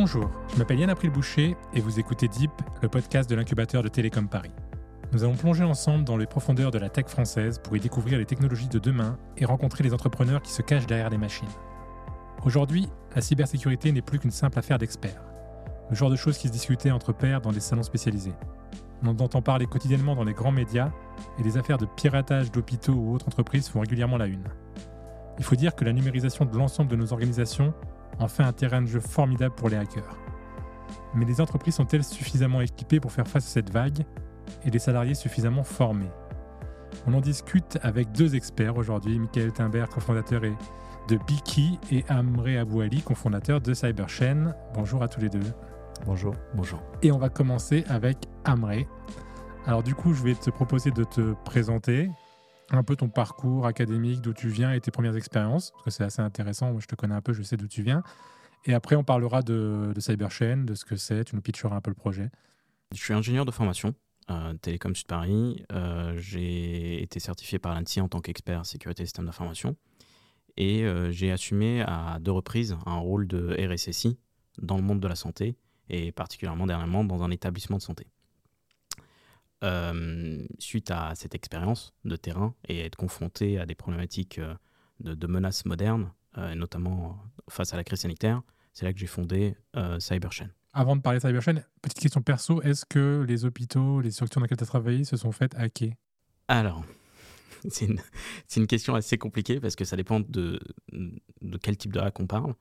[0.00, 2.52] Bonjour, je m'appelle Yann April Boucher et vous écoutez Deep,
[2.82, 4.52] le podcast de l'incubateur de Télécom Paris.
[5.10, 8.24] Nous allons plonger ensemble dans les profondeurs de la tech française pour y découvrir les
[8.24, 11.48] technologies de demain et rencontrer les entrepreneurs qui se cachent derrière les machines.
[12.44, 15.20] Aujourd'hui, la cybersécurité n'est plus qu'une simple affaire d'experts.
[15.90, 18.34] Le genre de choses qui se discutaient entre pairs dans des salons spécialisés.
[19.02, 20.92] On en entend parler quotidiennement dans les grands médias
[21.40, 24.46] et des affaires de piratage d'hôpitaux ou autres entreprises font régulièrement la une.
[25.38, 27.74] Il faut dire que la numérisation de l'ensemble de nos organisations
[28.18, 30.16] en fait un terrain de jeu formidable pour les hackers.
[31.14, 34.04] Mais les entreprises sont-elles suffisamment équipées pour faire face à cette vague
[34.64, 36.10] et les salariés suffisamment formés?
[37.06, 43.02] On en discute avec deux experts aujourd'hui, Michael Timbert, cofondateur de Biki, et Amré Abouali,
[43.02, 44.54] cofondateur de CyberChain.
[44.74, 45.52] Bonjour à tous les deux.
[46.06, 46.34] Bonjour.
[46.54, 46.80] Bonjour.
[47.02, 48.86] Et on va commencer avec Amré.
[49.66, 52.10] Alors du coup, je vais te proposer de te présenter
[52.70, 56.04] un peu ton parcours académique, d'où tu viens et tes premières expériences, parce que c'est
[56.04, 56.72] assez intéressant.
[56.72, 58.02] Moi, je te connais un peu, je sais d'où tu viens.
[58.64, 61.24] Et après, on parlera de, de CyberChain, de ce que c'est.
[61.24, 62.30] Tu nous pitcheras un peu le projet.
[62.92, 63.94] Je suis ingénieur de formation
[64.26, 65.64] à Télécom Sud Paris.
[65.72, 69.76] Euh, j'ai été certifié par l'ANSI en tant qu'expert sécurité système d'information.
[70.56, 74.18] Et euh, j'ai assumé à deux reprises un rôle de RSSI
[74.60, 75.56] dans le monde de la santé,
[75.88, 78.06] et particulièrement dernièrement dans un établissement de santé.
[79.64, 84.54] Euh, suite à cette expérience de terrain et être confronté à des problématiques euh,
[85.00, 88.42] de, menaces modernes, euh, notamment face à la crise sanitaire,
[88.72, 89.56] c'est là que j'ai fondé
[89.98, 90.50] CyberChain.
[90.72, 94.44] Avant de parler de CyberChain, petite question perso, est-ce que les hôpitaux, les structures dans
[94.44, 95.94] lesquelles tu as travaillé se sont faites hacker?
[96.46, 96.84] Alors,
[97.68, 98.00] c'est une,
[98.56, 100.60] une, question assez compliquée parce que ça dépend de,
[100.92, 102.54] de quel type de hack on parle.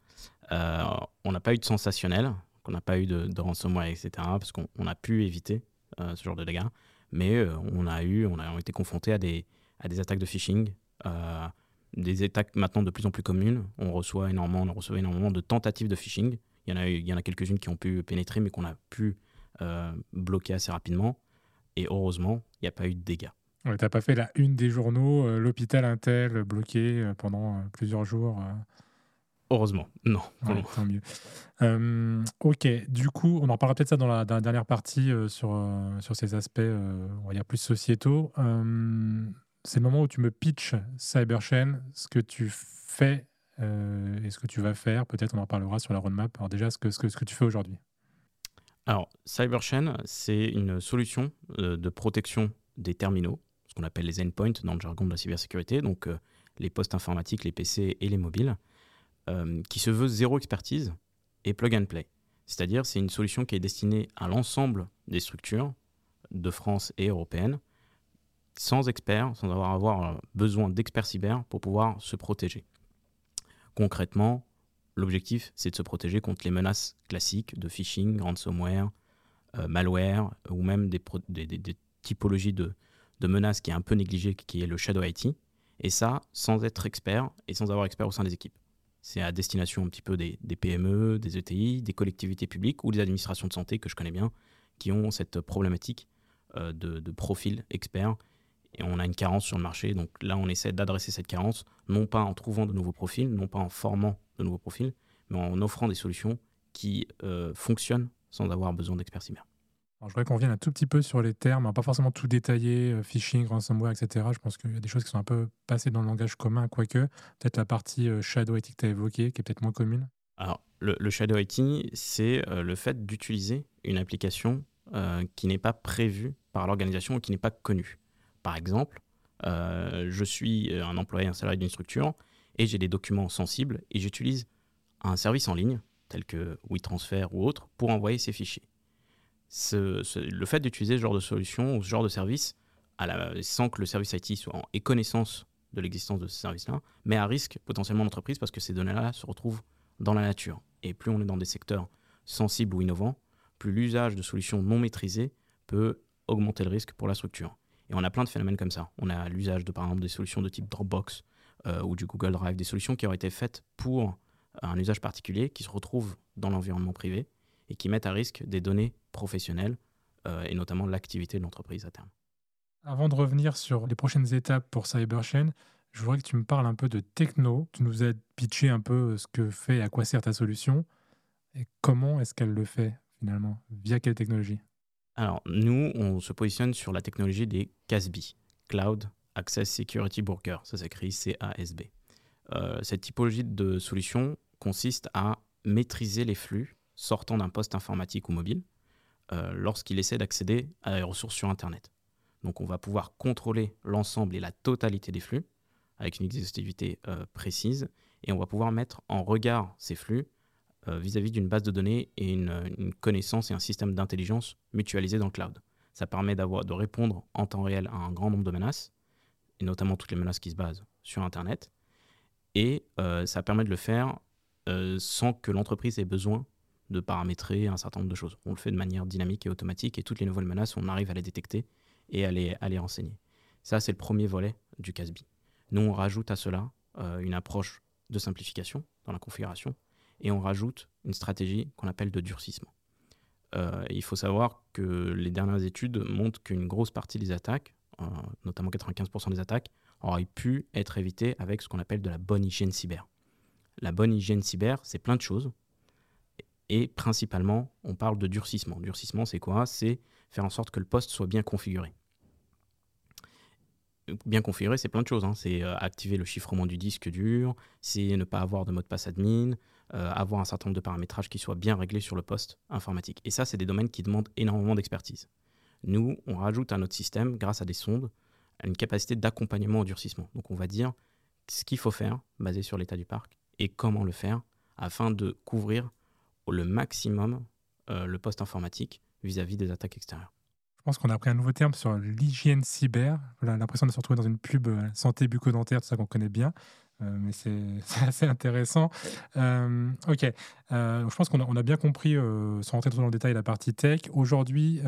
[0.49, 2.33] on n'a pas eu de sensationnel,
[2.65, 4.09] on n'a pas eu de, de ransomware, etc.
[4.15, 5.61] parce qu'on a pu éviter
[5.99, 6.65] ce genre de dégâts
[7.11, 9.45] mais euh, on a eu, on a été confronté à des,
[9.79, 10.71] à des attaques de phishing,
[11.05, 11.47] euh,
[11.95, 13.63] des attaques maintenant de plus en plus communes.
[13.77, 16.37] On reçoit énormément, on reçoit énormément de tentatives de phishing.
[16.65, 18.65] Il y en a, il y en a quelques-unes qui ont pu pénétrer, mais qu'on
[18.65, 19.17] a pu
[19.61, 21.17] euh, bloquer assez rapidement.
[21.75, 23.29] Et heureusement, il n'y a pas eu de dégâts.
[23.65, 28.41] Ouais, T'as pas fait la une des journaux, l'hôpital Intel bloqué pendant plusieurs jours.
[29.49, 30.21] Heureusement, non.
[30.75, 31.01] tant mieux.
[31.61, 35.53] Euh, ok, du coup, on en parlera peut-être ça dans la, dernière partie euh, sur,
[35.53, 38.31] euh, sur ces aspects, on va dire plus sociétaux.
[38.35, 43.25] c'est le moment où tu me pitches CyberChain, ce que tu fais
[43.59, 45.05] et ce que tu vas faire.
[45.05, 46.35] Peut-être on en parlera sur la roadmap.
[46.37, 47.77] Alors déjà, ce que, ce que, ce que tu fais aujourd'hui.
[48.85, 54.75] Alors, CyberChain, c'est une solution de protection des terminaux, ce qu'on appelle les endpoints dans
[54.75, 56.07] le jargon de la cybersécurité, donc
[56.59, 58.57] les postes informatiques, les PC et les mobiles.
[59.29, 60.93] Euh, qui se veut zéro expertise
[61.43, 62.07] et plug and play.
[62.45, 65.73] C'est-à-dire, c'est une solution qui est destinée à l'ensemble des structures
[66.31, 67.59] de France et européennes,
[68.57, 72.63] sans experts, sans avoir, avoir besoin d'experts cyber pour pouvoir se protéger.
[73.75, 74.45] Concrètement,
[74.95, 78.91] l'objectif, c'est de se protéger contre les menaces classiques de phishing, ransomware,
[79.57, 81.01] euh, malware, ou même des,
[82.01, 82.73] typologies de,
[83.21, 85.35] menaces qui est un peu négligée, qui est le shadow IT.
[85.81, 88.57] Et ça, sans être expert et sans avoir expert au sein des équipes.
[89.09, 92.99] C'est à destination un petit peu des, PME, des ETI, des collectivités publiques ou des
[92.99, 94.33] administrations de santé que je connais bien,
[94.79, 96.09] qui ont cette problématique
[96.57, 98.17] euh, de, profil expert.
[98.73, 99.93] Et on a une carence sur le marché.
[99.93, 103.47] Donc là, on essaie d'adresser cette carence, non pas en trouvant de nouveaux profils, non
[103.47, 104.93] pas en formant de nouveaux profils,
[105.29, 106.37] mais en offrant des solutions
[106.73, 109.47] qui euh, fonctionnent sans avoir besoin d'experts cyber.
[109.99, 112.11] Alors, je voudrais qu'on revienne un tout petit peu sur les termes, hein, pas forcément
[112.11, 114.27] tout détailler, euh, phishing, ransomware, etc.
[114.31, 116.35] Je pense qu'il y a des choses qui sont un peu passées dans le langage
[116.35, 116.99] commun, quoique
[117.39, 120.07] peut-être la partie euh, shadow IT que tu as évoquée, qui est peut-être moins commune.
[120.37, 124.63] Alors, le, shadow IT, c'est euh, le fait d'utiliser une application
[125.35, 127.99] qui n'est pas prévue par l'organisation ou qui n'est pas connue.
[128.41, 129.01] Par exemple,
[129.43, 132.13] je suis un employé, un salarié d'une structure,
[132.57, 134.47] et j'ai des documents sensibles, et j'utilise
[135.01, 138.63] un service en ligne, tel que WeTransfer ou autre, pour envoyer ces fichiers
[139.51, 142.55] le fait d'utiliser ce genre de solution ou ce genre de service
[143.41, 147.27] sans que le service IT soit en connaissance de l'existence de ce service-là, met à
[147.27, 149.61] risque potentiellement l'entreprise parce que ces données-là se retrouvent
[149.99, 150.61] dans la nature.
[150.83, 151.89] Et plus on est dans des secteurs
[152.25, 153.19] sensibles ou innovants,
[153.59, 155.33] plus l'usage de solutions non maîtrisées
[155.67, 157.57] peut augmenter le risque pour la structure.
[157.89, 158.91] Et on a plein de phénomènes comme ça.
[158.97, 161.23] On a l'usage de, par exemple, des solutions de type Dropbox
[161.65, 164.17] euh, ou du Google Drive, des solutions qui ont été faites pour
[164.61, 167.27] un usage particulier qui se retrouvent dans l'environnement privé
[167.69, 169.77] et qui mettent à risque des données professionnelles
[170.27, 172.09] euh, et notamment l'activité de l'entreprise à terme.
[172.83, 175.49] Avant de revenir sur les prochaines étapes pour CyberChain,
[175.91, 177.67] je voudrais que tu me parles un peu de techno.
[177.71, 180.85] Tu nous as pitché un peu ce que fait et à quoi sert ta solution
[181.55, 184.59] et comment est-ce qu'elle le fait finalement, via quelle technologie?
[185.15, 188.17] Alors, nous, on se positionne sur la technologie des CASB,
[188.67, 190.63] Cloud Access Security Broker.
[190.65, 191.81] Ça s'écrit CASB.
[192.53, 198.33] Euh, cette typologie de solution consiste à maîtriser les flux sortant d'un poste informatique ou
[198.33, 198.63] mobile
[199.31, 201.91] euh, lorsqu'il essaie d'accéder à des ressources sur Internet.
[202.43, 205.45] Donc on va pouvoir contrôler l'ensemble et la totalité des flux
[205.99, 207.87] avec une exhaustivité euh, précise
[208.23, 210.27] et on va pouvoir mettre en regard ces flux
[210.87, 215.25] euh, vis-à-vis d'une base de données et une, connaissance et un système d'intelligence mutualisé dans
[215.25, 215.59] le cloud.
[215.93, 218.91] Ça permet de répondre en temps réel à un grand nombre de menaces,
[219.59, 221.71] et notamment toutes les menaces qui se basent sur Internet.
[222.53, 222.85] Et
[223.25, 224.19] ça permet de le faire
[224.99, 226.45] sans que l'entreprise ait besoin
[226.89, 228.37] de paramétrer un certain nombre de choses.
[228.45, 231.11] On le fait de manière dynamique et automatique, et toutes les nouvelles menaces, on arrive
[231.11, 231.65] à les détecter
[232.09, 233.17] et à les, à les renseigner.
[233.63, 235.17] Ça, c'est le premier volet du CASB.
[235.71, 236.71] Nous, on rajoute à cela
[237.19, 239.75] une approche de simplification dans la configuration
[240.21, 242.73] et on rajoute une stratégie qu'on appelle de durcissement.
[243.55, 248.05] Euh, il faut savoir que les dernières études montrent qu'une grosse partie des attaques, euh,
[248.45, 249.69] notamment 95% des attaques,
[250.01, 253.07] auraient pu être évitées avec ce qu'on appelle de la bonne hygiène cyber.
[253.79, 255.51] La bonne hygiène cyber, c'est plein de choses.
[256.69, 258.79] Et principalement, on parle de durcissement.
[258.79, 259.65] Durcissement, c'est quoi?
[259.65, 259.99] C'est
[260.31, 261.93] faire en sorte que le poste soit bien configuré
[264.25, 265.25] bien configuré, c'est plein de choses.
[265.25, 265.33] Hein.
[265.35, 268.87] C'est euh, activer le chiffrement du disque dur, c'est ne pas avoir de mot de
[268.87, 269.51] passe admin,
[269.93, 273.21] euh, avoir un certain nombre de paramétrages qui soient bien réglés sur le poste informatique.
[273.25, 275.27] Et ça, c'est des domaines qui demandent énormément d'expertise.
[275.83, 278.09] Nous, on rajoute à notre système, grâce à des sondes,
[278.63, 280.29] une capacité d'accompagnement au durcissement.
[280.33, 280.93] Donc on va dire
[281.49, 284.41] ce qu'il faut faire, basé sur l'état du parc, et comment le faire,
[284.75, 285.91] afin de couvrir
[286.51, 287.45] le maximum
[287.89, 290.33] euh, le poste informatique vis à -vis des attaques extérieures.
[290.77, 293.19] Je pense qu'on a appris un nouveau terme sur l'hygiène cyber.
[293.41, 296.29] Voilà, l'impression de se retrouver dans une pub euh, santé bucco-dentaire, tout ça qu'on connaît
[296.29, 296.53] bien.
[297.01, 298.89] Euh, mais c'est assez intéressant.
[299.35, 300.25] Ok,
[300.69, 302.15] je pense qu'on a, on a, bien compris,
[302.61, 304.01] sans rentrer trop dans le détail, la partie tech.
[304.13, 304.81] Aujourd'hui,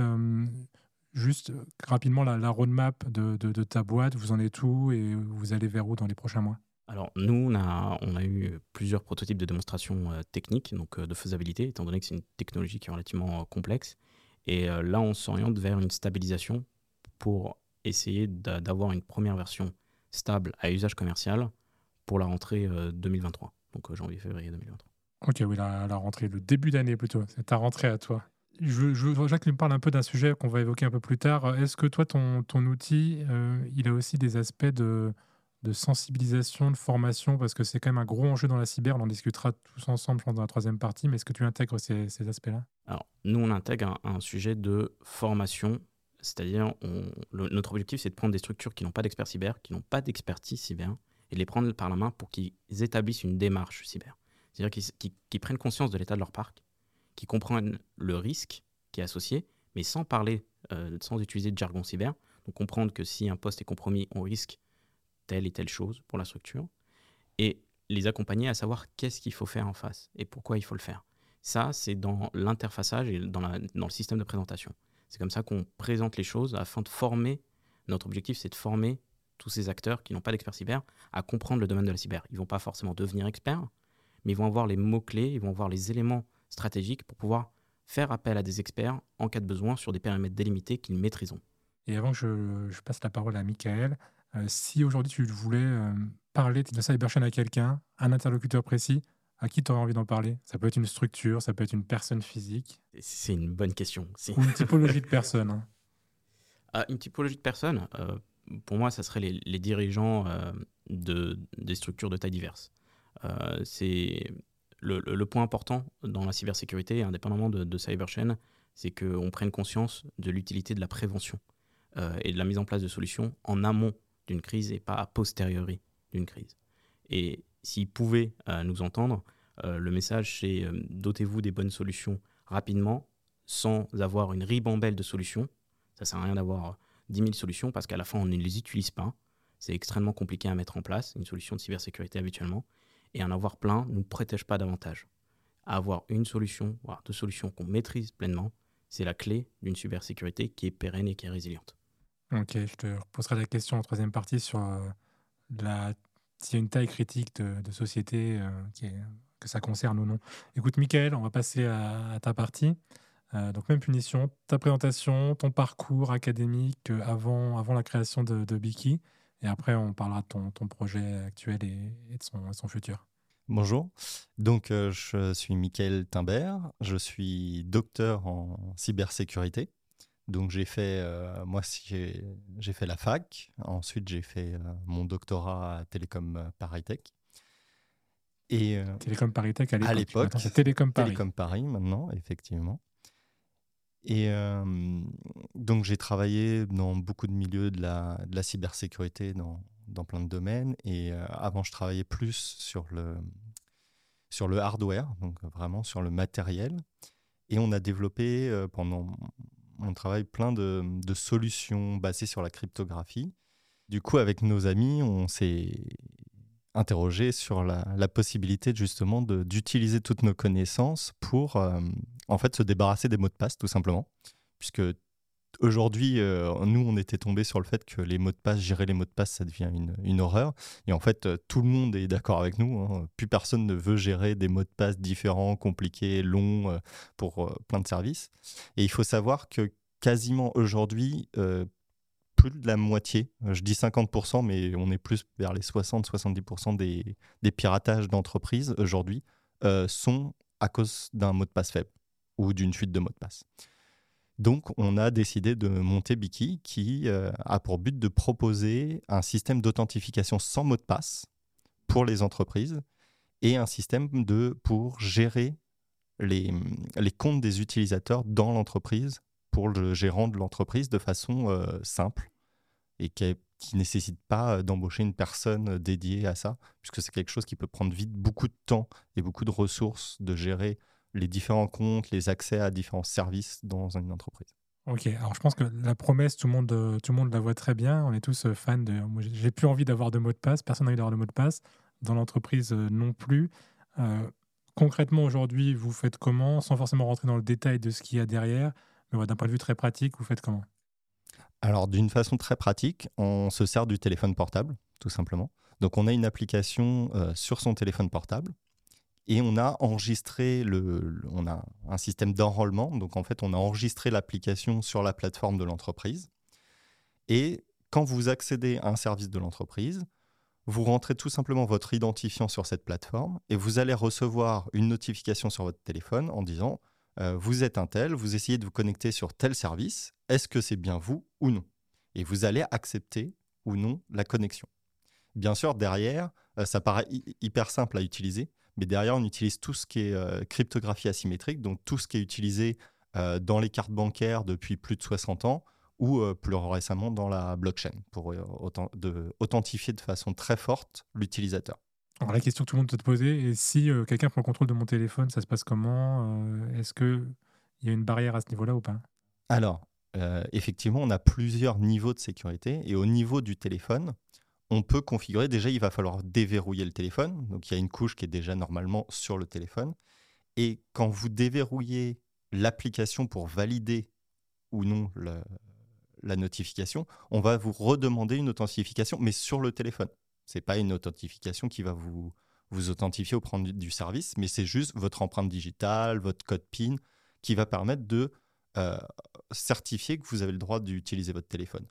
[1.13, 1.51] juste
[1.85, 5.87] rapidement, la, roadmap de, de, ta boîte, vous en êtes où et vous allez vers
[5.87, 6.59] où dans les prochains mois?
[6.89, 11.99] Alors nous, on a, eu plusieurs prototypes de démonstration technique, donc de faisabilité, étant donné
[11.99, 13.95] que c'est une technologie qui est relativement complexe.
[14.49, 16.65] Et euh, là, on s'oriente vers une stabilisation
[17.19, 19.71] pour essayer d'avoir une première version
[20.11, 21.49] stable à usage commercial
[22.07, 24.87] pour la rentrée 2023, euh, donc euh, janvier-février 2023.
[25.27, 28.23] Ok, oui, la, la rentrée, le début d'année plutôt, c'est ta rentrée à toi.
[28.59, 28.93] Je,
[29.27, 31.55] Jacques me parle un peu d'un sujet qu'on va évoquer un peu plus tard.
[31.57, 33.23] Est-ce que toi, ton outil,
[33.75, 35.13] il a aussi des aspects de,
[35.63, 38.95] de sensibilisation, de formation, parce que c'est quand même un gros enjeu dans la cyber.
[38.95, 42.29] On en discutera tous ensemble dans la troisième partie, mais est-ce que tu intègres ces,
[42.29, 42.65] aspects-là?
[42.85, 45.81] Alors, nous, on intègre un, sujet de formation,
[46.21, 46.73] c'est-à-dire
[47.33, 50.01] notre objectif, c'est de prendre des structures qui n'ont pas d'experts cyber, qui n'ont pas
[50.01, 50.95] d'expertise cyber,
[51.31, 54.17] et de les prendre par la main pour qu'ils établissent une démarche cyber.
[54.53, 54.89] C'est-à-dire
[55.29, 56.63] qu'ils prennent conscience de l'état de leur parc,
[57.15, 59.45] qu'ils comprennent le risque qui est associé,
[59.75, 62.13] mais sans parler, euh, sans utiliser de jargon cyber.
[62.45, 64.59] Donc comprendre que si un poste est compromis, on risque
[65.29, 66.67] telle et telle chose pour la structure,
[67.37, 70.75] et les accompagner à savoir qu'est-ce qu'il faut faire en face et pourquoi il faut
[70.75, 71.05] le faire.
[71.41, 74.73] Ça, c'est dans l'interfaçage et dans, le système de présentation.
[75.07, 77.41] C'est comme ça qu'on présente les choses afin de former.
[77.87, 78.99] Notre objectif, c'est de former
[79.37, 80.81] tous ces acteurs qui n'ont pas d'expert cyber
[81.13, 82.25] à comprendre le domaine de la cyber.
[82.29, 83.65] Ils vont pas forcément devenir experts,
[84.25, 87.51] mais ils vont avoir les mots-clés, ils vont avoir les éléments stratégiques pour pouvoir
[87.87, 91.33] faire appel à des experts en cas de besoin sur des périmètres délimités qu'ils maîtrisent.
[91.87, 93.97] Et avant que je passe la parole à Michael,
[94.35, 95.93] euh, si aujourd'hui tu voulais euh,
[96.33, 99.01] parler de CyberChain à quelqu'un, un interlocuteur précis,
[99.39, 100.37] à qui tu aurais envie d'en parler?
[100.45, 102.81] Ça peut être une structure, ça peut être une personne physique.
[102.99, 104.07] C'est une bonne question.
[104.35, 105.51] Ou une typologie de personne.
[105.51, 105.65] Hein.
[106.73, 108.17] Ah, une typologie de personne, euh,
[108.65, 110.25] pour moi, ça serait les, dirigeants
[110.89, 112.71] de, des structures de taille diverses.
[113.63, 114.31] c'est
[114.79, 118.37] le, point important dans la cybersécurité, indépendamment de, de CyberChain,
[118.73, 121.39] c'est qu'on prenne conscience de l'utilité de la prévention
[122.21, 123.93] et de la mise en place de solutions en amont
[124.29, 125.81] d'une crise et pas a posteriori
[126.13, 126.55] d'une crise.
[127.09, 129.23] Et s'ils pouvaient euh, nous entendre,
[129.65, 133.07] euh, le message c'est euh, dotez-vous des bonnes solutions rapidement
[133.45, 135.49] sans avoir une ribambelle de solutions.
[135.95, 136.77] Ça sert à rien d'avoir
[137.09, 139.13] 10 000 solutions parce qu'à la fin on ne les utilise pas.
[139.57, 142.65] C'est extrêmement compliqué à mettre en place, une solution de cybersécurité habituellement.
[143.15, 145.07] Et en avoir plein ne nous protège pas davantage.
[145.65, 148.51] avoir une solution, voire deux solutions qu'on maîtrise pleinement,
[148.87, 151.78] c'est la clé d'une cybersécurité qui est pérenne et qui est résiliente.
[152.31, 154.79] Ok, je te reposerai la question en troisième partie sur euh,
[155.61, 155.93] la,
[156.37, 158.87] s'il y a une taille critique de, société euh, qui
[159.39, 160.19] que ça concerne ou non.
[160.57, 162.75] Écoute, Michael, on va passer à, ta partie.
[163.33, 168.99] Euh, donc, même punition, ta présentation, ton parcours académique avant, avant la création de, Biki.
[169.41, 173.07] Et après, on parlera de ton, ton projet actuel et, de son, futur.
[173.47, 173.89] Bonjour,
[174.37, 179.69] donc je suis Michael Timbert, je suis docteur en cybersécurité
[180.29, 185.79] donc j'ai fait, euh, moi j'ai fait la fac, ensuite j'ai fait euh, mon doctorat
[185.79, 186.83] à Télécom Paris
[188.49, 189.89] Et Télécom Paris Tech à l'époque.
[189.89, 191.07] à l'époque, c'est Télécom Paris.
[191.07, 192.79] Télécom Paris maintenant, effectivement.
[194.03, 194.31] Et
[195.55, 200.21] donc j'ai travaillé dans beaucoup de milieux de la, de la cybersécurité dans, dans, plein
[200.21, 200.75] de domaines.
[200.85, 203.17] Et avant, je travaillais plus sur le,
[204.29, 206.77] sur le hardware, donc vraiment sur le matériel.
[207.49, 209.17] Et on a développé pendant
[209.79, 210.83] mon travail plein de,
[211.13, 213.33] solutions basées sur la cryptographie.
[213.89, 215.83] Du coup, avec nos amis, on s'est
[216.75, 221.55] interrogé sur la, la possibilité justement d'utiliser toutes nos connaissances pour
[222.27, 224.07] en fait se débarrasser des mots de passe tout simplement.
[224.59, 224.81] Puisque
[225.59, 228.85] aujourd'hui, euh, nous, on était tombé sur le fait que les mots de passe, gérer
[228.85, 229.69] les mots de passe, ça devient
[230.03, 230.53] une, horreur.
[230.87, 232.79] Et en fait, euh, tout le monde est d'accord avec nous.
[232.79, 233.07] Hein.
[233.17, 236.77] Plus personne ne veut gérer des mots de passe différents, compliqués, longs euh,
[237.17, 238.31] pour plein de services.
[238.77, 241.27] Et il faut savoir que quasiment aujourd'hui,
[242.35, 247.51] plus de la moitié, je dis 50%, mais on est plus vers les 60-70% des,
[247.51, 249.23] piratages d'entreprises aujourd'hui,
[249.87, 251.89] sont à cause d'un mot de passe faible
[252.37, 253.43] ou d'une fuite de mot de passe.
[254.39, 259.21] Donc, on a décidé de monter Biki qui euh, a pour but de proposer un
[259.21, 261.25] système d'authentification sans mot de passe
[261.87, 262.81] pour les entreprises
[263.41, 265.57] et un système de, pour gérer
[266.19, 266.53] les,
[267.17, 269.19] comptes des utilisateurs dans l'entreprise
[269.51, 272.31] pour le gérant de l'entreprise de façon euh, simple
[272.99, 273.35] et qui
[273.73, 277.57] ne nécessite pas euh, d'embaucher une personne dédiée à ça, puisque c'est quelque chose qui
[277.57, 280.77] peut prendre vite beaucoup de temps et beaucoup de ressources de gérer
[281.13, 284.53] les différents comptes, les accès à différents services dans une entreprise.
[284.85, 287.39] Ok, alors je pense que la promesse, tout le monde, euh, tout le monde la
[287.39, 288.03] voit très bien.
[288.05, 288.93] On est tous euh, fans de.
[288.93, 290.63] Moi, j'ai plus envie d'avoir de mot de passe.
[290.63, 291.61] Personne n'a envie d'avoir de mot de passe.
[292.01, 293.51] Dans l'entreprise euh, non plus.
[294.75, 296.61] concrètement, aujourd'hui, vous faites comment?
[296.61, 298.71] Sans forcément rentrer dans le détail de ce qu'il y a derrière,
[299.11, 300.63] mais d'un point de vue très pratique, vous faites comment?
[301.61, 305.51] Alors, d'une façon très pratique, on se sert du téléphone portable, tout simplement.
[305.81, 308.53] Donc, on a une application sur son téléphone portable
[309.29, 312.97] et on a enregistré le, on a un système d'enrôlement.
[312.97, 316.31] Donc en fait, on a enregistré l'application sur la plateforme de l'entreprise.
[317.27, 320.03] Et quand vous accédez à un service de l'entreprise,
[320.65, 325.51] vous rentrez tout simplement votre identifiant sur cette plateforme et vous allez recevoir une notification
[325.51, 326.81] sur votre téléphone en disant
[327.19, 330.59] euh, vous êtes un tel, vous essayez de vous connecter sur tel service, est-ce que
[330.59, 331.63] c'est bien vous ou non?
[332.15, 334.67] Et vous allez accepter ou non la connexion.
[335.35, 337.07] Bien sûr, derrière, euh, ça paraît
[337.41, 341.61] hyper simple à utiliser, mais derrière, on utilise tout ce qui est euh, cryptographie asymétrique,
[341.61, 342.77] donc tout ce qui est utilisé
[343.15, 345.63] euh, dans les cartes bancaires depuis plus de 60 ans
[345.99, 348.33] ou euh, plus récemment dans la blockchain pour
[348.95, 351.77] de, authentifier de façon très forte l'utilisateur.
[352.21, 354.45] Alors la question que tout le monde peut te poser est si quelqu'un prend le
[354.45, 356.43] contrôle de mon téléphone, ça se passe comment
[356.75, 357.33] Est-ce qu'il
[357.83, 358.99] y a une barrière à ce niveau-là ou pas?
[359.47, 359.87] Alors,
[360.51, 364.15] effectivement, on a plusieurs niveaux de sécurité et au niveau du téléphone,
[364.69, 367.89] on peut configurer, déjà il va falloir déverrouiller le téléphone, donc il y a une
[367.89, 369.93] couche qui est déjà normalement sur le téléphone,
[370.57, 372.19] et quand vous déverrouillez
[372.51, 374.09] l'application pour valider
[374.71, 380.09] ou non la, notification, on va vous redemander une authentification, mais sur le téléphone.
[380.45, 382.33] Ce n'est pas une authentification qui va vous,
[382.71, 386.97] vous authentifier au prendre du service, mais c'est juste votre empreinte digitale, votre code PIN,
[387.41, 388.33] qui va permettre de
[388.77, 388.97] euh,
[389.51, 391.87] certifier que vous avez le droit d'utiliser votre téléphone.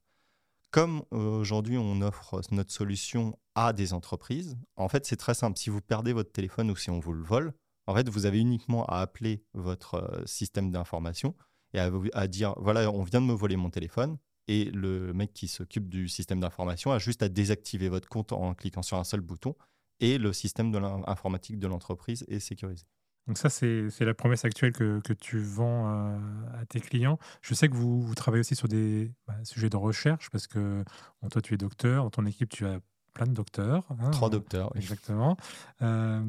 [0.71, 5.59] Comme aujourd'hui on offre notre solution à des entreprises, en fait c'est très simple.
[5.59, 7.55] Si vous perdez votre téléphone ou si on vous le vole,
[7.87, 11.35] en fait vous avez uniquement à appeler votre système d'information
[11.73, 15.49] et à, dire voilà on vient de me voler mon téléphone et le mec qui
[15.49, 19.21] s'occupe du système d'information a juste à désactiver votre compte en cliquant sur un seul
[19.21, 19.55] bouton
[20.01, 22.85] et le système de l'informatique de l'entreprise est sécurisé.
[23.29, 26.19] Donc ça, c'est la promesse actuelle que, que tu vends euh,
[26.59, 27.19] à, tes clients.
[27.43, 30.83] Je sais que vous, vous travaillez aussi sur des bah, sujets de recherche, parce que
[31.31, 32.81] toi, tu es docteur, dans ton équipe, tu as
[33.13, 33.85] plein de docteurs.
[34.01, 34.81] Hein, Trois docteurs, oui.
[34.81, 35.37] Exactement.
[35.83, 36.23] Euh,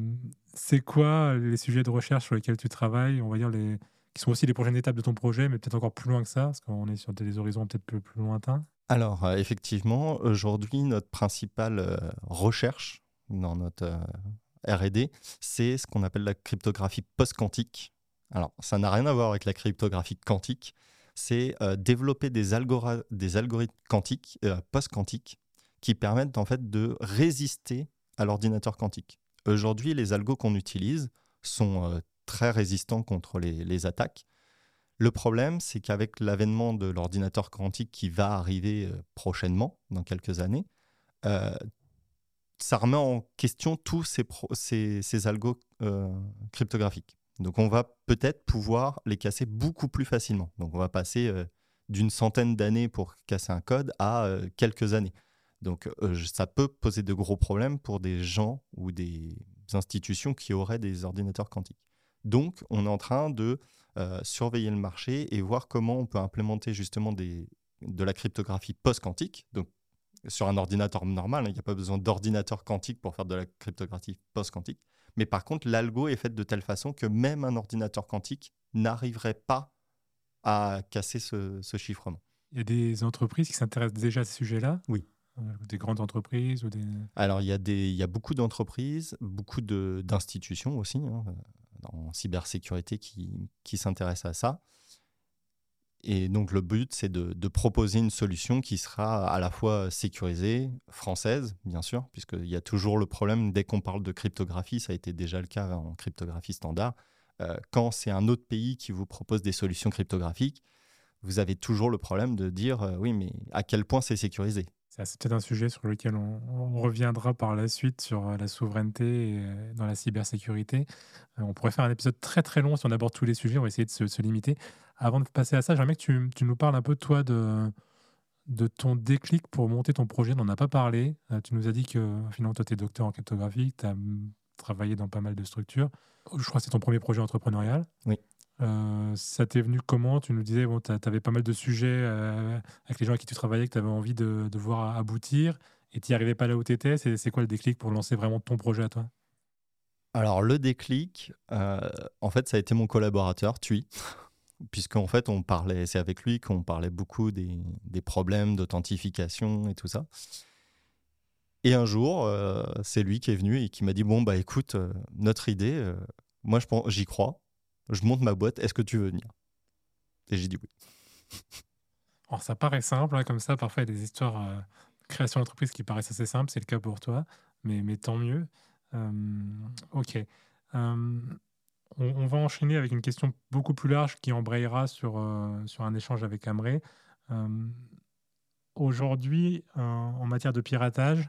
[0.52, 3.78] c'est quoi les sujets de recherche sur lesquels tu travailles, on va dire, les,
[4.12, 6.28] qui sont aussi les prochaines étapes de ton projet, mais peut-être encore plus loin que
[6.28, 10.82] ça, parce qu'on est sur des horizons peut-être plus, plus lointains Alors, euh, effectivement, aujourd'hui,
[10.82, 14.00] notre principale recherche dans notre
[14.68, 17.92] RD, c'est ce qu'on appelle la cryptographie post-quantique.
[18.30, 20.74] Alors, ça n'a rien à voir avec la cryptographie quantique.
[21.14, 22.50] C'est euh, développer des,
[23.10, 25.38] des, algorithmes quantiques, euh, post-quantiques,
[25.80, 29.18] qui permettent en fait de résister à l'ordinateur quantique.
[29.46, 31.10] Aujourd'hui, les algos qu'on utilise
[31.42, 34.26] sont euh, très résistants contre les, les attaques.
[34.98, 40.66] Le problème, c'est qu'avec l'avènement de l'ordinateur quantique qui va arriver prochainement, dans quelques années,
[42.62, 46.08] ça remet en question tous ces, algos euh,
[46.52, 47.16] cryptographiques.
[47.38, 50.52] Donc on va peut-être pouvoir les casser beaucoup plus facilement.
[50.58, 51.44] Donc on va passer euh,
[51.88, 55.12] d'une centaine d'années pour casser un code à euh, quelques années.
[55.62, 55.88] Donc
[56.24, 59.36] ça peut poser de gros problèmes pour des gens ou des
[59.74, 61.84] institutions qui auraient des ordinateurs quantiques.
[62.24, 63.60] Donc, on est en train de
[64.22, 69.46] surveiller le marché et voir comment on peut implémenter justement de la cryptographie post-quantique.
[69.52, 69.68] Donc,
[70.28, 73.34] sur un ordinateur normal, hein, il n'y a pas besoin d'ordinateur quantique pour faire de
[73.34, 74.80] la cryptographie post-quantique.
[75.16, 79.34] Mais par contre, l'algo est fait de telle façon que même un ordinateur quantique n'arriverait
[79.34, 79.74] pas
[80.42, 82.22] à casser ce, chiffrement.
[82.52, 84.80] Il y a des entreprises qui s'intéressent déjà à ce sujet-là?
[84.88, 85.06] Oui.
[85.38, 86.84] Euh, des grandes entreprises ou des...
[87.16, 91.24] Alors, il y a, des, il y a beaucoup d'entreprises, beaucoup d'institutions aussi, hein,
[91.84, 94.62] en cybersécurité qui, qui s'intéressent à ça.
[96.02, 100.70] Et donc le but, c'est de, proposer une solution qui sera à la fois sécurisée,
[100.88, 104.92] française, bien sûr, puisqu'il y a toujours le problème, dès qu'on parle de cryptographie, ça
[104.92, 106.94] a été déjà le cas en cryptographie standard,
[107.40, 110.62] euh, quand c'est un autre pays qui vous propose des solutions cryptographiques,
[111.22, 114.66] vous avez toujours le problème de dire, euh, oui, mais à quel point c'est sécurisé?
[114.88, 119.40] C'est peut-être un sujet sur lequel on, reviendra par la suite sur euh, la souveraineté
[119.76, 120.86] dans la cybersécurité.
[121.38, 123.58] On pourrait faire un épisode très très long si on aborde tous les sujets.
[123.58, 124.56] On va essayer de se, limiter.
[125.00, 127.72] Avant de passer à ça, j'aimerais que tu, tu, nous parles un peu, toi, de,
[128.46, 130.34] de ton déclic pour monter ton projet.
[130.34, 131.16] On n'en a pas parlé.
[131.42, 133.96] tu nous as dit que finalement, toi, tu es docteur en cryptographie, tu as
[134.58, 135.90] travaillé dans pas mal de structures.
[136.36, 137.86] Je crois que c'est ton premier projet entrepreneurial.
[138.06, 138.18] Oui.
[138.62, 140.20] Euh, ça t'est venu comment?
[140.20, 143.20] Tu nous disais, bon, tu avais pas mal de sujets euh, avec les gens avec
[143.20, 145.58] qui tu travaillais que tu avais envie de, de, voir aboutir
[145.92, 146.98] et tu n'y arrivais pas là où tu étais.
[146.98, 149.08] C'est quoi le déclic pour lancer vraiment ton projet à toi?
[150.12, 151.80] Alors, le déclic, euh,
[152.20, 153.86] en fait, ça a été mon collaborateur, Tui.
[154.70, 159.74] Puisqu'en fait, on parlait, c'est avec lui qu'on parlait beaucoup des, des problèmes d'authentification et
[159.74, 160.06] tout ça.
[161.64, 162.30] Et un jour,
[162.82, 164.76] c'est lui qui est venu et qui m'a dit Bon, bah écoute,
[165.14, 165.92] notre idée,
[166.42, 167.40] moi j'y crois
[167.90, 169.26] je monte ma boîte, est-ce que tu veux venir?
[170.28, 170.68] Et j'ai dit oui.
[172.28, 174.60] Alors ça paraît simple, hein, comme ça, parfois il y a des histoires de euh,
[175.08, 177.26] création d'entreprise qui paraissent assez simples, c'est le cas pour toi,
[177.64, 178.46] mais, mais tant mieux.
[178.94, 179.10] Euh,
[179.90, 180.18] ok.
[181.98, 185.22] Euh, on, va enchaîner avec une question beaucoup plus large qui embrayera sur,
[185.66, 186.82] sur un échange avec Amré.
[188.74, 191.28] Aujourd'hui, en matière de piratage,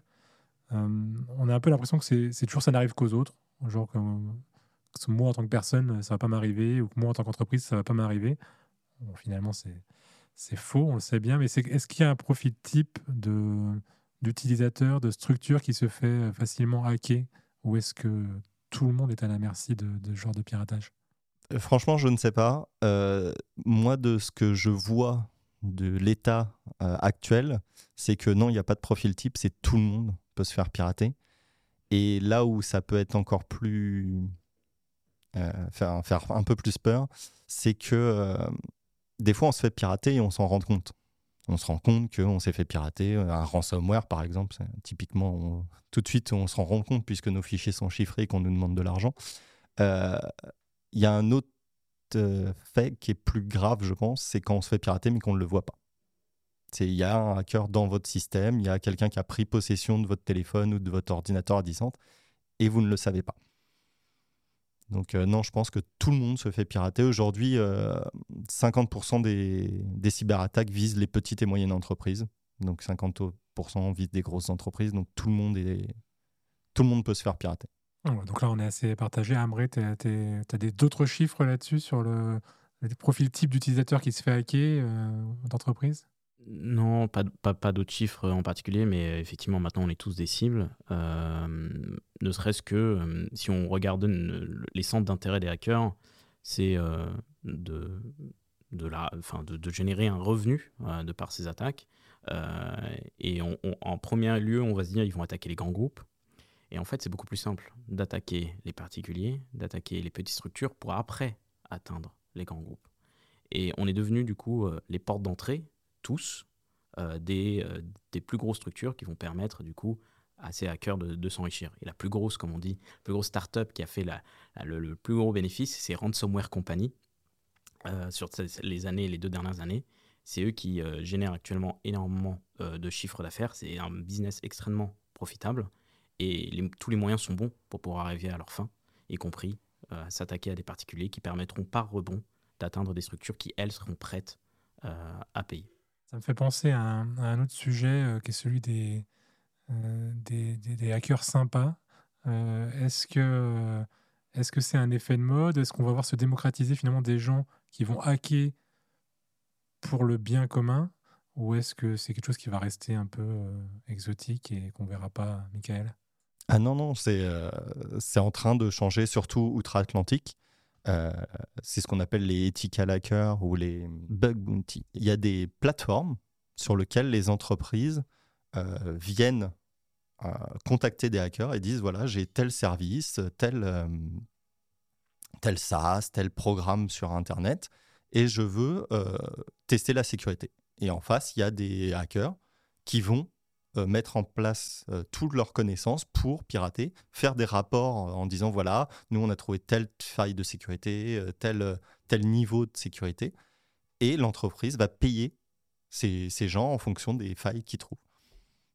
[0.69, 3.33] on a un peu l'impression que c'est toujours ça n'arrive qu'aux autres.
[3.67, 4.41] Genre comme
[5.07, 7.75] moi, en tant que personne, ça va pas m'arriver, ou moi, en tant qu'entreprise, ça
[7.75, 8.37] va pas m'arriver.
[9.15, 12.99] finalement, c'est faux, on le sait bien, mais est-ce qu'il y a un profil type
[14.21, 17.25] d'utilisateur, de, structure qui se fait facilement hacker,
[17.63, 18.27] ou est-ce que
[18.71, 20.91] tout le monde est à la merci de, ce genre de piratage
[21.53, 22.67] euh, Franchement, je ne sais pas.
[22.83, 23.33] Euh,
[23.65, 25.29] moi, de ce que je vois
[25.61, 27.59] de l'état euh, actuel,
[27.95, 30.43] c'est que non, il n'y a pas de profil type, c'est tout le monde peut
[30.43, 31.13] se faire pirater.
[31.91, 34.23] Et là où ça peut être encore plus
[35.71, 37.07] faire, faire un peu plus peur,
[37.47, 38.37] c'est que
[39.19, 40.93] des fois on se fait pirater et on s'en rend compte.
[41.51, 43.15] On se rend compte qu'on s'est fait pirater.
[43.15, 47.73] Un ransomware, par exemple, typiquement, tout de suite, on se rend compte puisque nos fichiers
[47.73, 49.13] sont chiffrés et qu'on nous demande de l'argent.
[49.79, 50.17] Euh,
[50.93, 51.47] il y a un autre
[52.73, 55.33] fait qui est plus grave, je pense, c'est quand on se fait pirater mais qu'on
[55.33, 55.75] ne le voit pas.
[56.79, 59.45] Il y a un hacker dans votre système, il y a quelqu'un qui a pris
[59.45, 61.93] possession de votre téléphone ou de votre ordinateur à distance
[62.59, 63.35] et vous ne le savez pas.
[64.91, 67.03] Donc euh, non, je pense que tout le monde se fait pirater.
[67.03, 72.27] Aujourd'hui, 50% euh, des, des, cyberattaques visent les petites et moyennes entreprises.
[72.59, 73.33] Donc 50%
[73.93, 74.91] visent des grosses entreprises.
[74.91, 75.95] Donc tout le monde, est,
[76.73, 77.67] tout le monde peut se faire pirater.
[78.03, 79.35] Ah donc là, on est assez partagé.
[79.35, 82.39] Amré, tu as, d'autres chiffres là-dessus sur le,
[82.81, 86.05] le profil type d'utilisateur qui se fait hacker euh, d'entreprise?
[86.47, 90.25] Non, pas, pas, pas d'autres chiffres en particulier, mais effectivement, maintenant, on est tous des
[90.25, 90.69] cibles.
[90.89, 91.47] Euh,
[92.21, 94.05] ne serait-ce que euh, si on regarde
[94.73, 95.93] les centres d'intérêt des hackers,
[96.43, 97.05] c'est euh,
[97.43, 98.01] de,
[98.71, 99.11] de, la,
[99.43, 100.71] de, générer un revenu
[101.03, 101.87] de par ces attaques.
[103.19, 106.01] et en premier lieu, on va se dire ils vont attaquer les grands groupes.
[106.73, 110.93] Et en fait, c'est beaucoup plus simple d'attaquer les particuliers, d'attaquer les petites structures pour
[110.93, 111.37] après
[111.69, 112.87] atteindre les grands groupes.
[113.51, 115.65] Et on est devenu du coup les portes d'entrée
[116.01, 116.45] tous
[116.97, 119.97] euh, des, euh, des, plus grosses structures qui vont permettre du coup
[120.37, 121.71] à ces hackers de, de s'enrichir.
[121.81, 124.21] Et la plus grosse, comme on dit, la plus grosse startup qui a fait la,
[124.65, 126.93] le, plus gros bénéfice, c'est Ransomware Company.
[127.85, 128.29] Euh, sur
[128.61, 129.85] les années, les deux dernières années,
[130.25, 133.55] c'est eux qui génèrent actuellement énormément de chiffres d'affaires.
[133.55, 135.67] C'est un business extrêmement profitable
[136.19, 138.69] et tous les moyens sont bons pour pouvoir arriver à leur fin,
[139.09, 139.57] y compris
[140.09, 142.21] s'attaquer à des particuliers qui permettront par rebond
[142.59, 144.37] d'atteindre des structures qui, elles, seront prêtes
[144.83, 145.71] à payer.
[146.11, 149.05] Ça me fait penser à un, autre sujet euh, qui est celui des,
[149.69, 151.77] euh, des, hackers sympas.
[152.27, 153.81] Euh, est-ce que
[154.33, 155.57] est-ce que c'est un effet de mode?
[155.57, 158.51] Est-ce qu'on va voir se démocratiser finalement des gens qui vont hacker
[159.79, 160.91] pour le bien commun?
[161.37, 163.49] Ou est-ce que c'est quelque chose qui va rester un peu
[163.87, 165.95] exotique et qu'on verra pas, Michael?
[166.49, 167.25] Ah non, non, c'est
[167.99, 170.35] c'est en train de changer, surtout outre-Atlantique.
[170.85, 174.85] C'est ce qu'on appelle les ethical hackers ou les bug bounty.
[174.93, 176.17] Il y a des plateformes
[176.55, 178.03] sur lesquelles les entreprises
[178.55, 179.51] viennent
[180.65, 183.87] contacter des hackers et disent voilà, j'ai tel service, tel,
[185.41, 187.69] tel SaaS, tel programme sur Internet
[188.11, 188.87] et je veux
[189.67, 190.51] tester la sécurité.
[190.79, 192.35] Et en face, il y a des hackers
[192.85, 193.29] qui vont
[193.77, 198.51] euh, mettre en place euh, toutes leurs connaissances pour pirater, faire des rapports en disant
[198.51, 201.79] voilà, nous on a trouvé telle faille de sécurité, euh, tel,
[202.09, 203.33] tel niveau de sécurité,
[204.01, 205.37] et l'entreprise va payer
[205.89, 207.97] ces, ces, gens en fonction des failles qu'ils trouvent.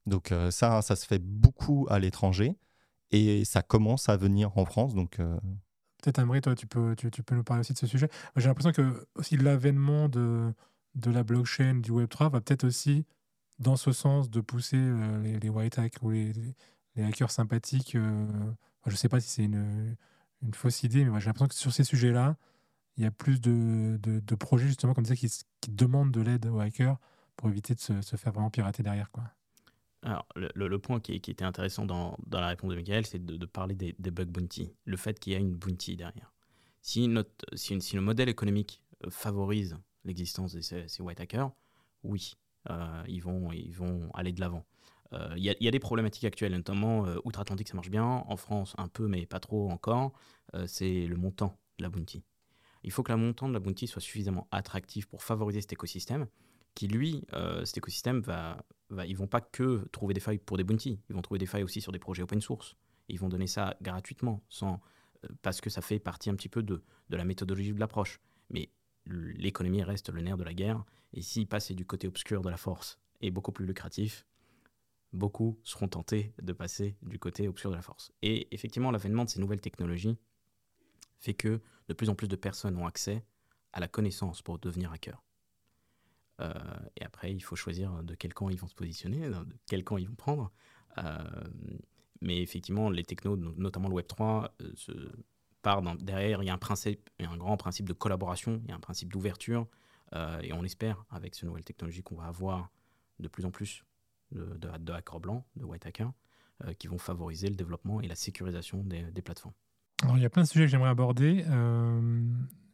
[0.07, 2.55] Donc ça, ça se fait beaucoup à l'étranger
[3.11, 4.95] et ça commence à venir en France.
[4.95, 8.09] Donc peut-être Amri, toi, tu peux, tu, peux nous parler aussi de ce sujet.
[8.37, 10.55] J'ai l'impression que aussi l'avènement de,
[10.95, 13.05] de la blockchain, du Web3 va peut-être aussi
[13.59, 16.33] dans ce sens de pousser euh, les, white hacks ou les,
[16.97, 17.95] hackers sympathiques.
[17.95, 18.27] Euh,
[18.87, 19.97] je ne sais pas si c'est une,
[20.53, 22.37] fausse idée, mais j'ai l'impression que sur ces sujets-là,
[22.97, 23.99] il y a plus de,
[24.39, 25.31] projets justement comme ça qui,
[25.69, 26.99] demandent de l'aide aux hackers
[27.37, 29.11] pour éviter de se, faire vraiment pirater derrière.
[29.11, 29.25] Quoi.
[30.03, 33.97] Alors, le, point qui, était intéressant dans, la réponse de Michael, c'est de, parler des,
[33.99, 36.33] des bug bounty, le fait qu'il y a une bounty derrière.
[36.87, 41.51] Si, notre, si, le modèle économique favorise l'existence de ces, white hackers,
[42.05, 42.35] oui,
[43.09, 44.65] ils, vont, ils vont aller de l'avant.
[45.13, 48.05] Il euh, y, a des problématiques actuelles, notamment euh, outre-Atlantique, ça marche bien.
[48.05, 50.13] En France, un peu, mais pas trop encore.
[50.67, 52.25] c'est le montant de la bounty.
[52.83, 56.27] Il faut que le montant de la bounty soit suffisamment attractif pour favoriser cet écosystème,
[56.75, 57.25] qui lui,
[57.65, 61.15] cet écosystème, va, va, ils vont pas que trouver des failles pour des bounties, ils
[61.15, 62.77] vont trouver des failles aussi sur des projets open source.
[63.09, 64.81] Ils vont donner ça gratuitement, sans,
[65.43, 68.21] parce que ça fait partie un petit peu de, de la méthodologie de l'approche.
[68.51, 68.71] Mais
[69.07, 70.85] l'économie reste le nerf de la guerre.
[71.13, 74.27] Et s'il passer du côté obscur de la force et beaucoup plus lucratif,
[75.13, 78.13] beaucoup seront tentés de passer du côté obscur de la force.
[78.23, 80.19] Et effectivement, l'avènement de ces nouvelles technologies
[81.19, 83.25] fait que de plus en plus de personnes ont accès
[83.73, 85.23] à la connaissance pour devenir hacker.
[86.41, 86.53] Euh,
[86.97, 89.97] et après, il faut choisir de quel camp ils vont se positionner, de quel camp
[89.97, 90.53] ils vont prendre.
[90.99, 91.19] Euh,
[92.21, 94.93] mais effectivement, les technos, notamment le Web3, euh, se,
[96.01, 98.81] derrière, il y a un principe, un grand principe de collaboration, il y a un
[98.81, 99.67] principe d'ouverture,
[100.15, 102.71] euh, et on espère, avec ces nouvelles technologies, qu'on va avoir
[103.19, 103.85] de plus en plus
[104.33, 106.13] de, de, hackers blancs, de white hackers,
[106.65, 109.55] euh, qui vont favoriser le développement et la sécurisation des, plateformes.
[110.03, 112.01] Alors, il y a plein de sujets que j'aimerais aborder, euh,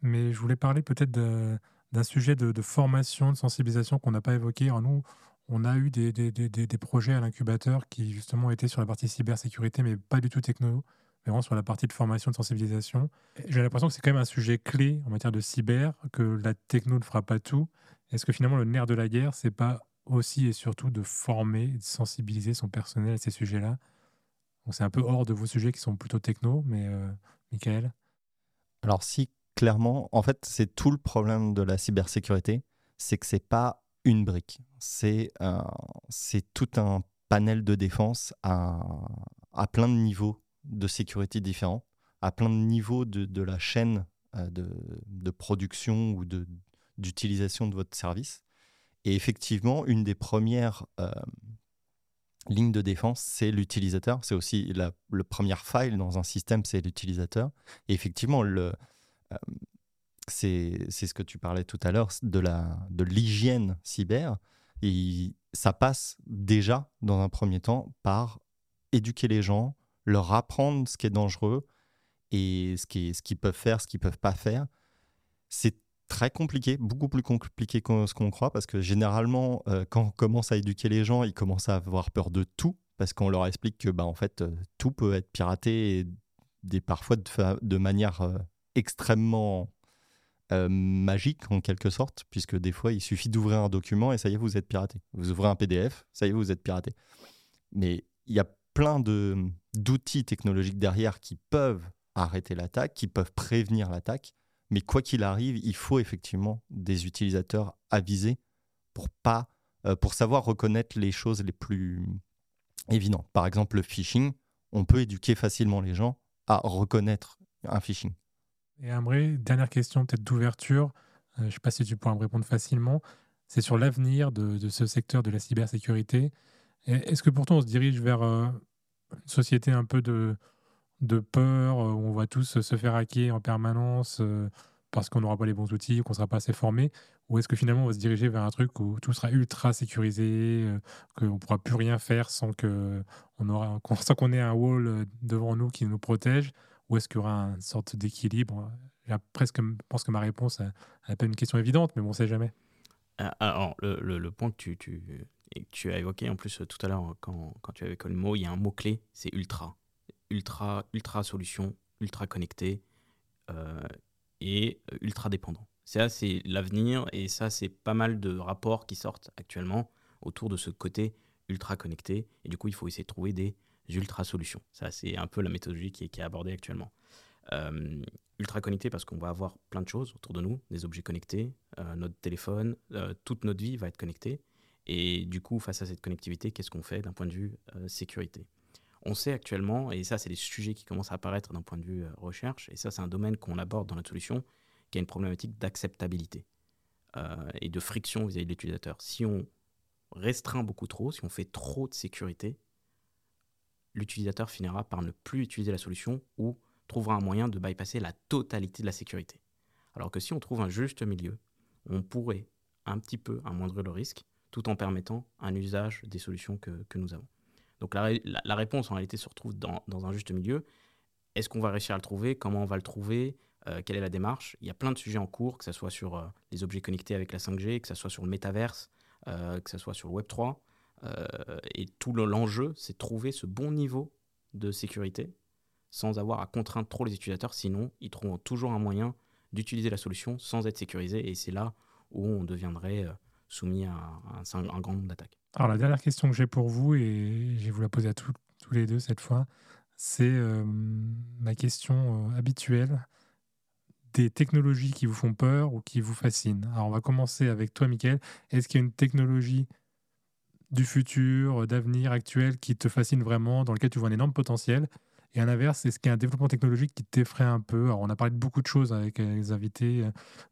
[0.02, 4.66] mais je voulais parler peut-être d'un sujet de, formation, de sensibilisation qu'on n'a pas évoqué.
[4.66, 5.02] Nous,
[5.48, 9.09] on a eu des, des, des projets à l'incubateur qui justement étaient sur la partie
[9.09, 10.85] cybersécurité, mais pas du tout techno
[11.25, 13.11] vraiment sur la partie de formation, de sensibilisation.
[13.47, 16.55] J'ai l'impression que c'est quand même un sujet clé en matière de cyber, que la
[16.55, 17.69] techno ne fera pas tout.
[18.11, 21.69] Est-ce que finalement le nerf de la guerre, c'est pas aussi et surtout de former,
[21.69, 23.79] de sensibiliser son personnel à ces sujets-là?
[24.71, 27.09] C'est un peu hors de vos sujets qui sont plutôt techno, mais euh,
[27.51, 27.93] Michael?
[28.83, 32.63] Alors si, clairement, en fait, c'est tout le problème de la cybersécurité,
[32.97, 35.63] c'est que c'est pas une brique, c'est euh,
[36.55, 38.81] tout un panel de défense à,
[39.53, 41.85] à plein de niveaux de sécurité différents,
[42.20, 46.25] à plein de niveaux de, la chaîne euh, de, production ou
[46.98, 48.42] d'utilisation de, votre service.
[49.05, 51.11] Et effectivement, une des premières euh,
[52.48, 54.20] lignes de défense, c'est l'utilisateur.
[54.22, 54.92] C'est aussi la,
[55.29, 57.51] première faille dans un système, c'est l'utilisateur.
[57.88, 58.72] Et effectivement, le,
[59.33, 59.37] euh,
[60.29, 64.37] c'est ce que tu parlais tout à l'heure de l'hygiène cyber.
[64.83, 68.40] Et ça passe déjà, dans un premier temps, par
[68.92, 71.67] éduquer les gens, leur apprendre ce qui est dangereux
[72.31, 74.67] et ce qu'ils ce peuvent faire, ce qu'ils peuvent pas faire.
[75.49, 75.77] C'est
[76.09, 80.11] très compliqué, beaucoup plus compliqué que ce qu'on croit, parce que généralement, euh, quand on
[80.11, 83.47] commence à éduquer les gens, ils commencent à avoir peur de tout, parce qu'on leur
[83.47, 86.07] explique que bah, en fait, euh, tout peut être piraté, et
[86.62, 87.23] des, parfois de,
[87.62, 88.38] de manière euh,
[88.75, 89.71] extrêmement
[90.69, 94.35] magique, en quelque sorte, puisque des fois, il suffit d'ouvrir un document et ça y
[94.35, 95.01] est, vous êtes piraté.
[95.15, 96.95] Vous ouvrez un PDF, ça y est, vous êtes piraté.
[97.73, 103.91] Mais il y a plein d'outils technologiques derrière qui peuvent arrêter l'attaque, qui peuvent prévenir
[103.91, 104.35] l'attaque.
[104.71, 108.39] Mais quoi qu'il arrive, il faut effectivement des utilisateurs avisés
[108.95, 109.49] pour pas,
[109.87, 112.07] euh, pour savoir reconnaître les choses les plus
[112.89, 113.29] évidentes.
[113.33, 114.33] Par exemple, le phishing,
[114.73, 118.13] on peut éduquer facilement les gens à reconnaître un phishing.
[118.83, 120.93] Et Ambré, dernière question peut-être d'ouverture.
[121.39, 123.01] Euh, je ne sais pas si tu pourras me répondre facilement.
[123.47, 126.33] C'est sur l'avenir de, ce secteur de la cybersécurité.
[126.87, 128.47] Est-ce que pourtant on se dirige vers euh,
[129.12, 130.37] une société un peu de,
[131.03, 134.49] de peur, euh, où on va tous se faire hacker en permanence, euh,
[134.90, 136.90] parce qu'on n'aura pas les bons outils, qu'on ne sera pas assez formé?
[137.29, 139.73] Ou est-ce que finalement on va se diriger vers un truc où tout sera ultra
[139.73, 140.79] sécurisé, euh,
[141.16, 143.05] qu'on ne pourra plus rien faire sans qu'on
[144.01, 146.53] sans qu'on ait un wall devant nous qui nous protège?
[146.88, 148.71] Ou est-ce qu'il y aura une sorte d'équilibre?
[149.09, 149.14] Je
[149.88, 150.61] pense que ma réponse
[151.09, 152.53] n'est pas une question évidente, mais on ne sait jamais.
[153.18, 155.27] Ah, alors, le, le, point que tu,
[155.71, 158.43] tu, as évoqué en plus tout à l'heure, quand, quand tu avais le mot, il
[158.43, 159.77] y a un mot-clé, c'est ultra.
[160.31, 162.83] Ultra, ultra solution, ultra connecté.
[163.51, 163.81] Euh,
[164.43, 165.67] et euh, ultra dépendant.
[165.85, 170.57] Ça, c'est l'avenir et ça, c'est pas mal de rapports qui sortent actuellement autour de
[170.57, 171.15] ce côté
[171.49, 172.27] ultra connecté.
[172.45, 173.57] Et du coup, il faut essayer de trouver des
[173.88, 174.62] ultra solutions.
[174.73, 176.93] Ça, c'est un peu la méthodologie qui est, abordée actuellement.
[177.53, 178.03] Euh,
[178.38, 181.53] ultra connecté parce qu'on va avoir plein de choses autour de nous, des objets connectés,
[181.79, 182.77] euh, notre téléphone,
[183.25, 184.41] toute notre vie va être connectée.
[184.87, 188.47] Et du coup, face à cette connectivité, qu'est-ce qu'on fait d'un point de vue sécurité?
[189.05, 191.85] On sait actuellement, et ça c'est des sujets qui commencent à apparaître d'un point de
[191.85, 194.45] vue euh, recherche, et ça c'est un domaine qu'on aborde dans notre solution,
[194.90, 196.47] qui a une problématique d'acceptabilité
[197.16, 198.97] euh, et de friction vis-à-vis de l'utilisateur.
[199.01, 199.47] Si on
[200.12, 202.57] restreint beaucoup trop, si on fait trop de sécurité,
[203.95, 208.12] l'utilisateur finira par ne plus utiliser la solution ou trouvera un moyen de bypasser la
[208.29, 209.40] totalité de la sécurité.
[209.95, 211.38] Alors que si on trouve un juste milieu,
[211.87, 212.47] on pourrait
[212.87, 217.15] un petit peu amoindrir le risque tout en permettant un usage des solutions que nous
[217.15, 217.27] avons.
[217.83, 220.65] Donc la, réponse en réalité se retrouve dans, un juste milieu.
[221.35, 222.37] Est-ce qu'on va réussir à le trouver?
[222.37, 223.37] Comment on va le trouver?
[223.67, 224.57] Euh, Quelle est la démarche?
[224.61, 226.81] Il y a plein de sujets en cours, que ce soit sur euh, les objets
[226.81, 228.88] connectés avec la 5G, que ce soit sur le métaverse,
[229.27, 230.62] euh, que ce soit sur le Web 3.
[231.75, 234.12] et tout l'enjeu, c'est de trouver ce bon niveau
[234.55, 235.35] de sécurité
[235.91, 237.55] sans avoir à contraindre trop les utilisateurs.
[237.55, 239.17] Sinon, ils trouveront toujours un moyen
[239.53, 241.29] d'utiliser la solution sans être sécurisé.
[241.29, 241.75] Et c'est là
[242.12, 243.07] où on deviendrait
[243.53, 243.95] soumis à
[244.55, 245.38] un grand nombre d'attaques.
[245.55, 248.15] Alors la dernière question que j'ai pour vous, et je vais vous la poser à
[248.15, 248.33] tous
[248.71, 249.47] les deux cette fois,
[249.97, 250.65] c'est euh,
[251.41, 253.07] ma question euh, habituelle
[254.15, 256.67] des technologies qui vous font peur ou qui vous fascinent.
[256.73, 258.21] Alors on va commencer avec toi, Mickaël.
[258.51, 259.67] Est-ce qu'il y a une technologie
[260.71, 264.88] du futur, d'avenir, actuel, qui te fascine vraiment, dans lequel tu vois un énorme potentiel
[265.35, 268.01] et à l'inverse, est-ce qu'il y a un développement technologique qui t'effraie un peu Alors,
[268.01, 270.05] on a parlé de beaucoup de choses avec euh, les invités,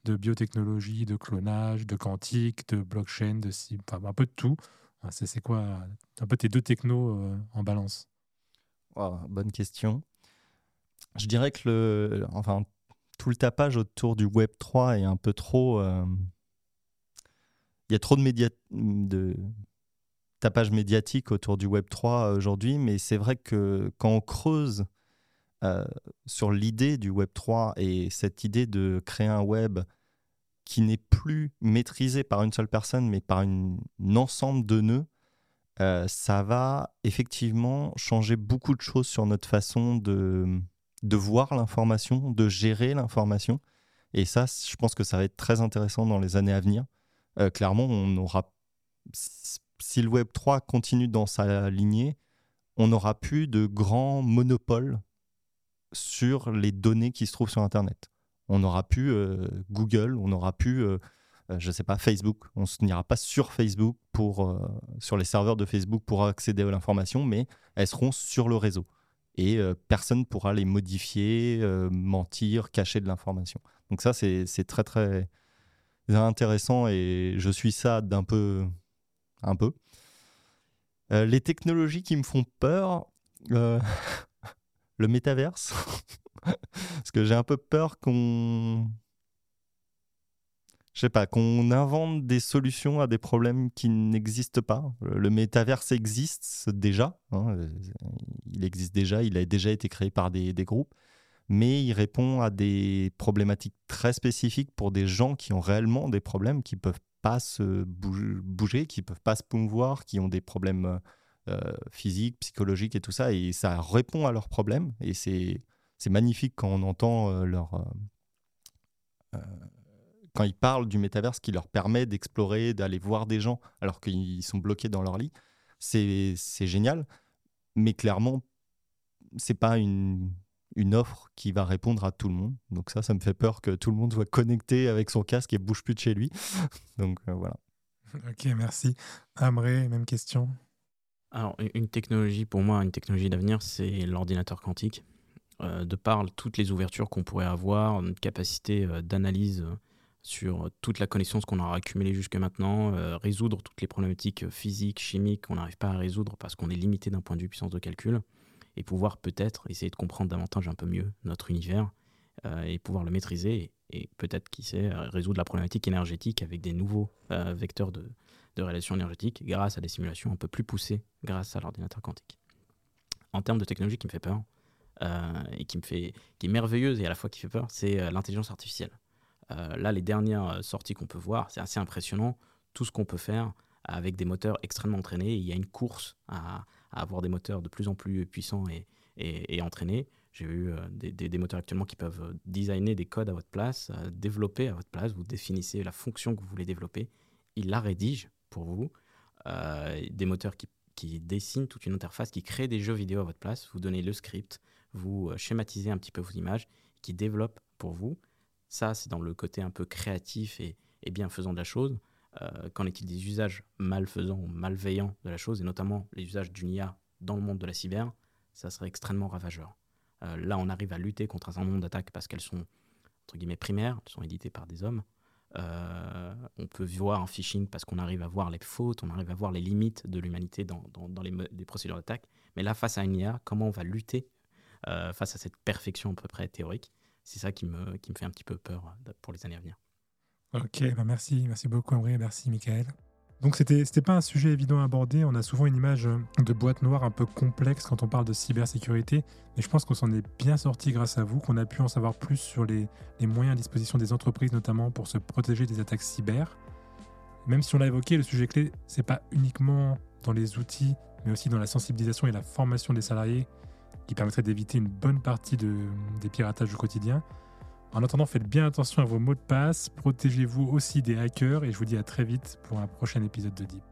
[0.04, 3.50] de biotechnologie, de clonage, de quantique, de blockchain, de
[3.88, 4.56] enfin, un peu de tout.
[5.10, 5.80] C'est quoi
[6.20, 8.08] un peu tes deux technos euh, en balance?
[8.96, 10.02] Bonne question.
[11.16, 12.64] Je dirais que le, enfin,
[13.18, 15.80] tout le tapage autour du Web 3 est un peu trop.
[15.80, 16.04] Euh,
[17.88, 18.48] il y a trop de, média...
[18.70, 19.34] de
[20.40, 24.84] tapage médiatique autour du Web 3 aujourd'hui, mais c'est vrai que quand on creuse
[25.62, 25.84] euh,
[26.26, 29.80] sur l'idée du Web 3 et cette idée de créer un web
[30.64, 33.76] qui n'est plus maîtrisé par une seule personne, mais par un
[34.16, 35.06] ensemble de nœuds,
[35.80, 40.60] euh, ça va effectivement changer beaucoup de choses sur notre façon de,
[41.02, 43.60] de voir l'information, de gérer l'information.
[44.12, 46.84] Et ça, je pense que ça va être très intéressant dans les années à venir.
[47.38, 48.52] Euh, clairement, on aura,
[49.80, 52.16] si le Web 3 continue dans sa lignée,
[52.76, 55.00] on n'aura plus de grands monopoles
[55.92, 58.10] sur les données qui se trouvent sur Internet
[58.50, 60.98] on aura pu euh, Google, on aura pu, euh,
[61.50, 62.44] euh, je ne sais pas, Facebook.
[62.56, 64.60] On n'ira pas sur Facebook, pour,
[64.98, 68.86] sur les serveurs de Facebook pour accéder à l'information, mais elles seront sur le réseau.
[69.36, 73.60] Et personne ne pourra les modifier, mentir, cacher de l'information.
[73.88, 75.30] Donc ça, c'est très, très
[76.08, 78.66] intéressant et je suis ça d'un peu.
[79.42, 79.72] Un peu.
[81.10, 83.06] les technologies qui me font peur,
[83.48, 85.74] le métaverse.
[86.42, 88.90] Parce que j'ai un peu peur qu'on.
[90.92, 94.92] Je sais pas, qu'on invente des solutions à des problèmes qui n'existent pas.
[95.00, 97.18] Le métaverse existe déjà.
[97.32, 97.56] Hein,
[98.52, 100.92] il existe déjà, il a déjà été créé par des, des, groupes.
[101.48, 106.20] Mais il répond à des problématiques très spécifiques pour des gens qui ont réellement des
[106.20, 111.00] problèmes, qui peuvent pas se bouger, qui peuvent pas se mouvoir, qui ont des problèmes
[111.48, 111.58] euh,
[111.90, 113.32] physiques, psychologiques et tout ça.
[113.32, 114.92] Et ça répond à leurs problèmes.
[115.00, 115.62] Et c'est
[116.10, 117.74] magnifique quand on entend euh, leur.
[117.74, 119.66] Euh, euh,
[120.34, 124.44] quand ils parlent du métaverse qui leur permet d'explorer, d'aller voir des gens alors qu'ils
[124.44, 125.32] sont bloqués dans leur lit.
[125.80, 127.06] C'est génial,
[127.74, 128.42] mais clairement,
[129.36, 130.32] c'est pas une,
[130.76, 132.54] une offre qui va répondre à tout le monde.
[132.70, 135.52] Donc ça, ça me fait peur que tout le monde soit connecté avec son casque
[135.52, 136.30] et bouge plus de chez lui.
[136.98, 137.56] Donc voilà.
[138.28, 138.96] Ok, merci.
[139.36, 140.48] Amré, même question.
[141.32, 145.04] Alors, une technologie, pour moi, une technologie d'avenir, c'est l'ordinateur quantique.
[145.62, 149.74] Euh, de par toutes les ouvertures qu'on pourrait avoir, une capacité euh, d'analyse euh,
[150.22, 155.46] sur toute la connaissance qu'on aura accumulée jusque maintenant, résoudre toutes les problématiques physiques, chimiques
[155.46, 157.78] qu'on n'arrive pas à résoudre parce qu'on est limité d'un point de vue puissance de
[157.78, 158.20] calcul,
[158.76, 161.92] et pouvoir peut-être essayer de comprendre davantage un peu mieux notre univers
[162.64, 167.12] et pouvoir le maîtriser et peut-être, qui sait, résoudre la problématique énergétique avec des nouveaux
[167.28, 168.10] vecteurs de,
[168.56, 172.38] de relations énergétiques grâce à des simulations un peu plus poussées grâce à l'ordinateur quantique.
[173.34, 174.42] En termes de technologie qui me fait peur,
[175.52, 178.10] et qui, me fait, qui est merveilleuse et à la fois qui fait peur, c'est
[178.10, 178.98] l'intelligence artificielle.
[179.50, 182.38] là, les dernières sorties qu'on peut voir, c'est assez impressionnant
[182.74, 183.52] tout ce qu'on peut faire
[183.90, 185.34] avec des moteurs extrêmement entraînés.
[185.34, 188.64] il y a une course à, avoir des moteurs de plus en plus puissants
[189.16, 190.08] et, entraînés.
[190.32, 193.90] J'ai vu euh, des, moteurs actuellement qui peuvent euh, designer des codes à votre place,
[193.90, 195.12] euh, développer à votre place.
[195.12, 197.10] Vous définissez la fonction que vous voulez développer.
[197.56, 198.92] Il la rédige pour vous.
[199.44, 200.68] des moteurs qui,
[201.20, 203.68] dessinent toute une interface, qui créent des jeux vidéo à votre place.
[203.72, 204.60] Vous donnez le script,
[204.92, 206.68] vous schématisez un petit peu vos images,
[207.02, 208.18] qui développent pour vous.
[208.68, 211.98] Ça, c'est dans le côté un peu créatif et, et bienfaisant de la chose.
[212.40, 216.52] Euh, qu'en est-il des usages malfaisants ou malveillants de la chose, et notamment les usages
[216.52, 218.12] d'une IA dans le monde de la cyber
[218.52, 219.76] Ça serait extrêmement ravageur.
[220.22, 222.64] Euh, là, on arrive à lutter contre un certain nombre d'attaques parce qu'elles sont,
[223.24, 225.02] entre guillemets, primaires, elles sont éditées par des hommes.
[225.56, 229.30] Euh, on peut voir un phishing parce qu'on arrive à voir les fautes, on arrive
[229.30, 230.84] à voir les limites de l'humanité dans,
[231.22, 232.28] les, procédures d'attaque.
[232.54, 234.28] Mais là, face à une IA, comment on va lutter
[234.86, 236.92] face à cette perfection à peu près théorique?
[237.24, 239.60] C'est ça qui me, qui me fait un petit peu peur pour les années à
[239.60, 239.76] venir.
[240.52, 242.86] Ok, bah merci, merci beaucoup Amri, merci Michael.
[243.40, 245.24] Donc c'était c'était pas un sujet évident à aborder.
[245.24, 248.24] On a souvent une image euh, de boîte noire un peu complexe quand on parle
[248.24, 249.24] de cybersécurité,
[249.56, 251.88] mais je pense qu'on s'en est bien sorti grâce à vous, qu'on a pu en
[251.88, 252.88] savoir plus sur les,
[253.20, 256.58] moyens à disposition des entreprises notamment pour se protéger des attaques cyber.
[257.46, 261.30] Même si on l'a évoqué, le sujet clé c'est pas uniquement dans les outils, mais
[261.30, 263.46] aussi dans la sensibilisation et la formation des salariés
[264.08, 265.76] qui permettrait d'éviter une bonne partie de,
[266.20, 267.22] des piratages du quotidien.
[267.92, 271.72] En attendant, faites bien attention à vos mots de passe, protégez-vous aussi des hackers et
[271.72, 273.82] je vous dis à très vite pour un prochain épisode de Deep.